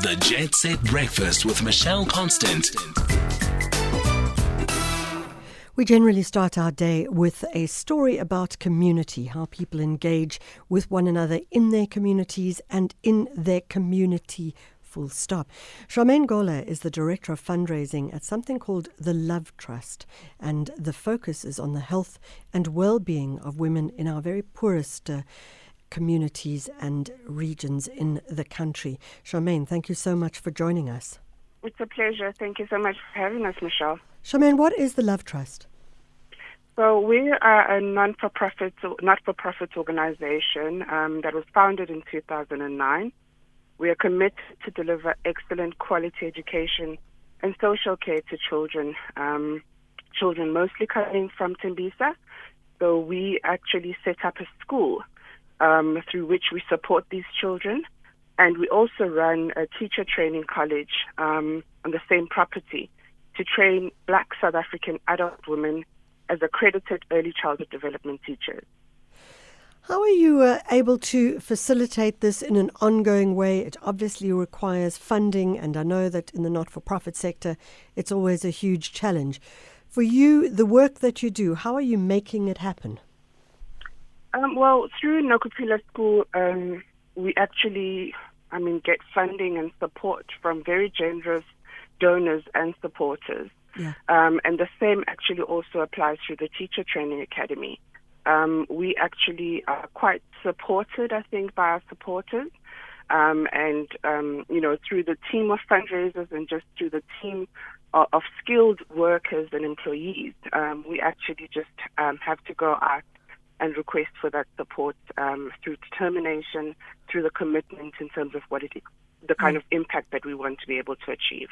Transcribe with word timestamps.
The 0.00 0.14
Jet 0.20 0.54
Set 0.54 0.80
Breakfast 0.84 1.44
with 1.44 1.60
Michelle 1.60 2.06
Constant. 2.06 2.70
We 5.74 5.84
generally 5.84 6.22
start 6.22 6.56
our 6.56 6.70
day 6.70 7.08
with 7.08 7.44
a 7.52 7.66
story 7.66 8.16
about 8.16 8.60
community, 8.60 9.24
how 9.24 9.46
people 9.46 9.80
engage 9.80 10.38
with 10.68 10.88
one 10.88 11.08
another 11.08 11.40
in 11.50 11.70
their 11.70 11.88
communities 11.88 12.60
and 12.70 12.94
in 13.02 13.28
their 13.34 13.60
community 13.62 14.54
full 14.80 15.08
stop. 15.08 15.50
Charmaine 15.88 16.26
Gola 16.26 16.62
is 16.62 16.80
the 16.80 16.90
director 16.90 17.32
of 17.32 17.44
fundraising 17.44 18.14
at 18.14 18.22
something 18.22 18.60
called 18.60 18.90
the 18.98 19.14
Love 19.14 19.52
Trust, 19.56 20.06
and 20.38 20.70
the 20.76 20.92
focus 20.92 21.44
is 21.44 21.58
on 21.58 21.72
the 21.72 21.80
health 21.80 22.20
and 22.52 22.68
well-being 22.68 23.40
of 23.40 23.58
women 23.58 23.90
in 23.98 24.06
our 24.06 24.22
very 24.22 24.42
poorest 24.42 25.10
uh, 25.10 25.22
communities 25.90 26.68
and 26.80 27.10
regions 27.26 27.88
in 27.88 28.20
the 28.28 28.44
country. 28.44 28.98
Charmaine, 29.24 29.66
thank 29.66 29.88
you 29.88 29.94
so 29.94 30.14
much 30.14 30.38
for 30.38 30.50
joining 30.50 30.88
us. 30.88 31.18
It's 31.62 31.80
a 31.80 31.86
pleasure. 31.86 32.32
Thank 32.38 32.58
you 32.58 32.66
so 32.70 32.78
much 32.78 32.96
for 33.12 33.18
having 33.18 33.44
us, 33.44 33.54
Michelle. 33.60 33.98
Charmaine, 34.24 34.56
what 34.56 34.78
is 34.78 34.94
the 34.94 35.02
Love 35.02 35.24
Trust? 35.24 35.66
So 36.76 37.00
we 37.00 37.32
are 37.32 37.76
a 37.76 37.80
non-for-profit, 37.80 38.74
not-for-profit 39.02 39.70
organization 39.76 40.84
um, 40.88 41.22
that 41.22 41.34
was 41.34 41.44
founded 41.52 41.90
in 41.90 42.04
2009. 42.08 43.12
We 43.78 43.90
are 43.90 43.96
committed 43.96 44.38
to 44.64 44.70
deliver 44.70 45.16
excellent 45.24 45.78
quality 45.78 46.26
education 46.26 46.96
and 47.42 47.56
social 47.60 47.96
care 47.96 48.20
to 48.30 48.38
children, 48.48 48.94
um, 49.16 49.62
children 50.14 50.52
mostly 50.52 50.86
coming 50.86 51.30
from 51.36 51.56
Tembisa. 51.56 52.14
So 52.78 52.98
we 53.00 53.40
actually 53.42 53.96
set 54.04 54.24
up 54.24 54.36
a 54.38 54.46
school 54.60 55.02
um, 55.60 56.02
through 56.10 56.26
which 56.26 56.44
we 56.52 56.62
support 56.68 57.04
these 57.10 57.24
children. 57.40 57.82
And 58.38 58.58
we 58.58 58.68
also 58.68 59.04
run 59.04 59.52
a 59.56 59.66
teacher 59.78 60.04
training 60.04 60.44
college 60.44 60.92
um, 61.18 61.64
on 61.84 61.90
the 61.90 62.00
same 62.08 62.28
property 62.28 62.88
to 63.36 63.44
train 63.44 63.90
black 64.06 64.28
South 64.40 64.54
African 64.54 64.98
adult 65.08 65.46
women 65.48 65.84
as 66.28 66.38
accredited 66.42 67.04
early 67.10 67.32
childhood 67.40 67.70
development 67.70 68.20
teachers. 68.24 68.64
How 69.82 70.02
are 70.02 70.08
you 70.08 70.42
uh, 70.42 70.60
able 70.70 70.98
to 70.98 71.40
facilitate 71.40 72.20
this 72.20 72.42
in 72.42 72.56
an 72.56 72.70
ongoing 72.82 73.34
way? 73.34 73.60
It 73.60 73.76
obviously 73.82 74.30
requires 74.30 74.98
funding, 74.98 75.58
and 75.58 75.78
I 75.78 75.82
know 75.82 76.10
that 76.10 76.30
in 76.32 76.42
the 76.42 76.50
not 76.50 76.68
for 76.68 76.80
profit 76.80 77.16
sector, 77.16 77.56
it's 77.96 78.12
always 78.12 78.44
a 78.44 78.50
huge 78.50 78.92
challenge. 78.92 79.40
For 79.88 80.02
you, 80.02 80.50
the 80.50 80.66
work 80.66 80.96
that 80.96 81.22
you 81.22 81.30
do, 81.30 81.54
how 81.54 81.74
are 81.74 81.80
you 81.80 81.96
making 81.96 82.48
it 82.48 82.58
happen? 82.58 83.00
Um, 84.38 84.54
well, 84.54 84.88
through 85.00 85.22
Nokuphila 85.22 85.80
School, 85.92 86.24
um, 86.34 86.82
we 87.14 87.34
actually, 87.36 88.14
I 88.52 88.58
mean, 88.58 88.80
get 88.84 88.98
funding 89.14 89.58
and 89.58 89.70
support 89.80 90.26
from 90.40 90.62
very 90.64 90.92
generous 90.96 91.44
donors 92.00 92.44
and 92.54 92.74
supporters. 92.80 93.50
Yeah. 93.76 93.94
Um, 94.08 94.40
and 94.44 94.58
the 94.58 94.68
same 94.80 95.04
actually 95.06 95.42
also 95.42 95.80
applies 95.80 96.18
through 96.26 96.36
the 96.36 96.48
Teacher 96.58 96.84
Training 96.84 97.20
Academy. 97.20 97.80
Um, 98.26 98.66
we 98.68 98.94
actually 98.96 99.64
are 99.66 99.88
quite 99.94 100.22
supported, 100.42 101.12
I 101.12 101.22
think, 101.22 101.54
by 101.54 101.68
our 101.68 101.82
supporters. 101.88 102.50
Um, 103.10 103.48
and, 103.52 103.88
um, 104.04 104.44
you 104.50 104.60
know, 104.60 104.76
through 104.86 105.04
the 105.04 105.16
team 105.32 105.50
of 105.50 105.60
fundraisers 105.70 106.30
and 106.30 106.48
just 106.48 106.64
through 106.76 106.90
the 106.90 107.02
team 107.22 107.48
of, 107.94 108.06
of 108.12 108.22
skilled 108.42 108.80
workers 108.94 109.48
and 109.52 109.64
employees, 109.64 110.34
um, 110.52 110.84
we 110.88 111.00
actually 111.00 111.48
just 111.52 111.70
um, 111.96 112.18
have 112.18 112.42
to 112.44 112.54
go 112.54 112.72
out 112.82 113.02
and 113.60 113.76
request 113.76 114.10
for 114.20 114.30
that 114.30 114.46
support 114.56 114.96
um, 115.16 115.50
through 115.62 115.76
determination, 115.90 116.74
through 117.10 117.22
the 117.22 117.30
commitment 117.30 117.94
in 118.00 118.08
terms 118.10 118.34
of 118.34 118.42
what 118.48 118.62
it 118.62 118.72
is, 118.74 118.82
the 119.26 119.34
kind 119.34 119.56
mm. 119.56 119.60
of 119.60 119.64
impact 119.70 120.10
that 120.12 120.24
we 120.24 120.34
want 120.34 120.60
to 120.60 120.66
be 120.66 120.78
able 120.78 120.96
to 120.96 121.10
achieve. 121.10 121.48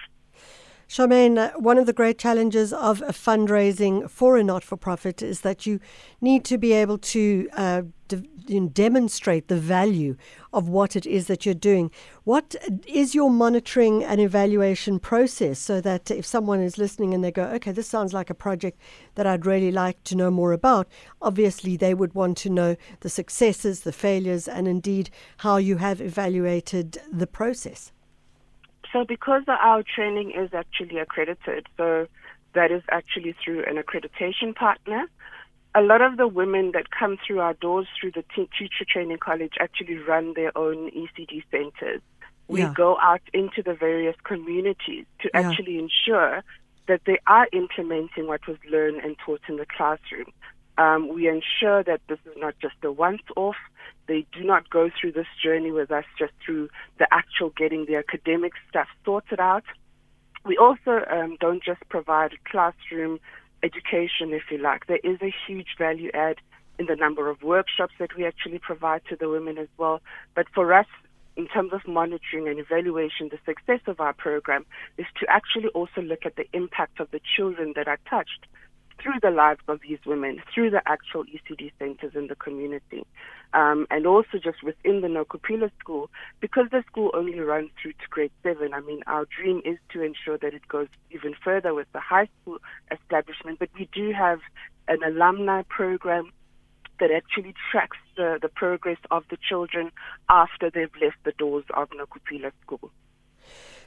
Charmaine, 0.88 1.36
uh, 1.36 1.50
one 1.58 1.78
of 1.78 1.86
the 1.86 1.92
great 1.92 2.16
challenges 2.16 2.72
of 2.72 3.00
fundraising 3.00 4.08
for 4.08 4.36
a 4.36 4.44
not 4.44 4.62
for 4.62 4.76
profit 4.76 5.20
is 5.20 5.40
that 5.40 5.66
you 5.66 5.80
need 6.20 6.44
to 6.44 6.56
be 6.58 6.72
able 6.72 6.96
to 6.96 7.48
uh, 7.56 7.82
de- 8.06 8.68
demonstrate 8.68 9.48
the 9.48 9.58
value 9.58 10.16
of 10.52 10.68
what 10.68 10.94
it 10.94 11.04
is 11.04 11.26
that 11.26 11.44
you're 11.44 11.56
doing. 11.56 11.90
What 12.22 12.54
is 12.86 13.16
your 13.16 13.30
monitoring 13.30 14.04
and 14.04 14.20
evaluation 14.20 15.00
process 15.00 15.58
so 15.58 15.80
that 15.80 16.08
if 16.12 16.24
someone 16.24 16.60
is 16.60 16.78
listening 16.78 17.14
and 17.14 17.24
they 17.24 17.32
go, 17.32 17.46
okay, 17.46 17.72
this 17.72 17.88
sounds 17.88 18.12
like 18.12 18.30
a 18.30 18.34
project 18.34 18.80
that 19.16 19.26
I'd 19.26 19.44
really 19.44 19.72
like 19.72 20.04
to 20.04 20.14
know 20.14 20.30
more 20.30 20.52
about, 20.52 20.86
obviously 21.20 21.76
they 21.76 21.94
would 21.94 22.14
want 22.14 22.38
to 22.38 22.50
know 22.50 22.76
the 23.00 23.10
successes, 23.10 23.80
the 23.80 23.92
failures, 23.92 24.46
and 24.46 24.68
indeed 24.68 25.10
how 25.38 25.56
you 25.56 25.78
have 25.78 26.00
evaluated 26.00 26.98
the 27.12 27.26
process? 27.26 27.90
So, 28.96 29.04
because 29.04 29.42
our 29.46 29.82
training 29.82 30.30
is 30.34 30.54
actually 30.54 30.96
accredited, 30.98 31.66
so 31.76 32.06
that 32.54 32.72
is 32.72 32.82
actually 32.90 33.34
through 33.44 33.62
an 33.66 33.76
accreditation 33.76 34.54
partner. 34.54 35.04
A 35.74 35.82
lot 35.82 36.00
of 36.00 36.16
the 36.16 36.26
women 36.26 36.70
that 36.72 36.90
come 36.98 37.18
through 37.18 37.40
our 37.40 37.52
doors 37.52 37.86
through 38.00 38.12
the 38.12 38.24
teacher 38.34 38.86
training 38.90 39.18
college 39.18 39.52
actually 39.60 39.98
run 39.98 40.32
their 40.32 40.56
own 40.56 40.90
ECD 40.92 41.44
centers. 41.50 42.00
We 42.48 42.60
Yeah. 42.60 42.72
go 42.74 42.98
out 42.98 43.20
into 43.34 43.62
the 43.62 43.74
various 43.74 44.16
communities 44.24 45.04
to 45.18 45.30
Yeah. 45.34 45.40
actually 45.40 45.78
ensure 45.78 46.42
that 46.86 47.04
they 47.04 47.18
are 47.26 47.48
implementing 47.52 48.26
what 48.26 48.46
was 48.46 48.56
learned 48.64 49.04
and 49.04 49.18
taught 49.18 49.42
in 49.46 49.56
the 49.56 49.66
classroom. 49.66 50.32
Um, 50.78 51.08
we 51.08 51.28
ensure 51.28 51.82
that 51.82 52.00
this 52.08 52.20
is 52.24 52.36
not 52.38 52.58
just 52.60 52.82
a 52.82 52.90
once 52.90 53.22
off. 53.36 53.58
They 54.08 54.26
do 54.32 54.44
not 54.44 54.70
go 54.70 54.90
through 54.90 55.12
this 55.12 55.26
journey 55.42 55.70
with 55.70 55.90
us 55.90 56.04
just 56.18 56.32
through 56.44 56.68
the 56.98 57.06
actual 57.12 57.50
getting 57.50 57.86
the 57.86 57.96
academic 57.96 58.52
stuff 58.68 58.88
sorted 59.04 59.40
out. 59.40 59.64
We 60.44 60.56
also 60.56 61.04
um, 61.10 61.36
don't 61.40 61.62
just 61.62 61.80
provide 61.88 62.32
classroom 62.44 63.18
education, 63.62 64.32
if 64.32 64.44
you 64.50 64.58
like. 64.58 64.86
There 64.86 65.00
is 65.02 65.18
a 65.22 65.34
huge 65.46 65.76
value 65.78 66.10
add 66.14 66.36
in 66.78 66.86
the 66.86 66.94
number 66.94 67.28
of 67.28 67.42
workshops 67.42 67.94
that 67.98 68.16
we 68.16 68.24
actually 68.24 68.58
provide 68.58 69.02
to 69.08 69.16
the 69.16 69.28
women 69.28 69.58
as 69.58 69.68
well. 69.76 70.00
But 70.34 70.46
for 70.54 70.72
us, 70.72 70.86
in 71.36 71.48
terms 71.48 71.72
of 71.72 71.86
monitoring 71.86 72.48
and 72.48 72.58
evaluation, 72.58 73.28
the 73.28 73.38
success 73.44 73.80
of 73.86 74.00
our 74.00 74.12
program 74.12 74.64
is 74.96 75.06
to 75.20 75.26
actually 75.28 75.68
also 75.68 76.00
look 76.00 76.24
at 76.24 76.36
the 76.36 76.46
impact 76.52 77.00
of 77.00 77.10
the 77.10 77.20
children 77.36 77.72
that 77.76 77.88
are 77.88 77.98
touched 78.08 78.46
through 79.00 79.20
the 79.22 79.30
lives 79.30 79.60
of 79.68 79.80
these 79.86 79.98
women, 80.06 80.42
through 80.52 80.70
the 80.70 80.82
actual 80.86 81.24
ECD 81.24 81.72
centers 81.78 82.12
in 82.14 82.26
the 82.28 82.34
community. 82.34 83.06
Um, 83.52 83.86
and 83.90 84.06
also 84.06 84.38
just 84.42 84.62
within 84.62 85.00
the 85.00 85.08
Nokuphila 85.08 85.70
school, 85.78 86.10
because 86.40 86.66
the 86.70 86.82
school 86.86 87.10
only 87.14 87.38
runs 87.38 87.70
through 87.80 87.92
to 87.92 88.08
grade 88.10 88.32
seven, 88.42 88.74
I 88.74 88.80
mean, 88.80 89.02
our 89.06 89.26
dream 89.26 89.62
is 89.64 89.78
to 89.92 90.02
ensure 90.02 90.38
that 90.38 90.54
it 90.54 90.66
goes 90.68 90.88
even 91.10 91.34
further 91.42 91.72
with 91.74 91.86
the 91.92 92.00
high 92.00 92.28
school 92.42 92.58
establishment. 92.90 93.58
But 93.58 93.70
we 93.78 93.88
do 93.92 94.12
have 94.12 94.40
an 94.88 95.02
alumni 95.04 95.62
program 95.68 96.32
that 96.98 97.10
actually 97.10 97.54
tracks 97.70 97.98
the, 98.16 98.38
the 98.40 98.48
progress 98.48 98.98
of 99.10 99.24
the 99.30 99.36
children 99.48 99.90
after 100.30 100.70
they've 100.70 100.90
left 101.00 101.16
the 101.24 101.32
doors 101.32 101.64
of 101.74 101.88
Nokuphila 101.90 102.52
school. 102.62 102.90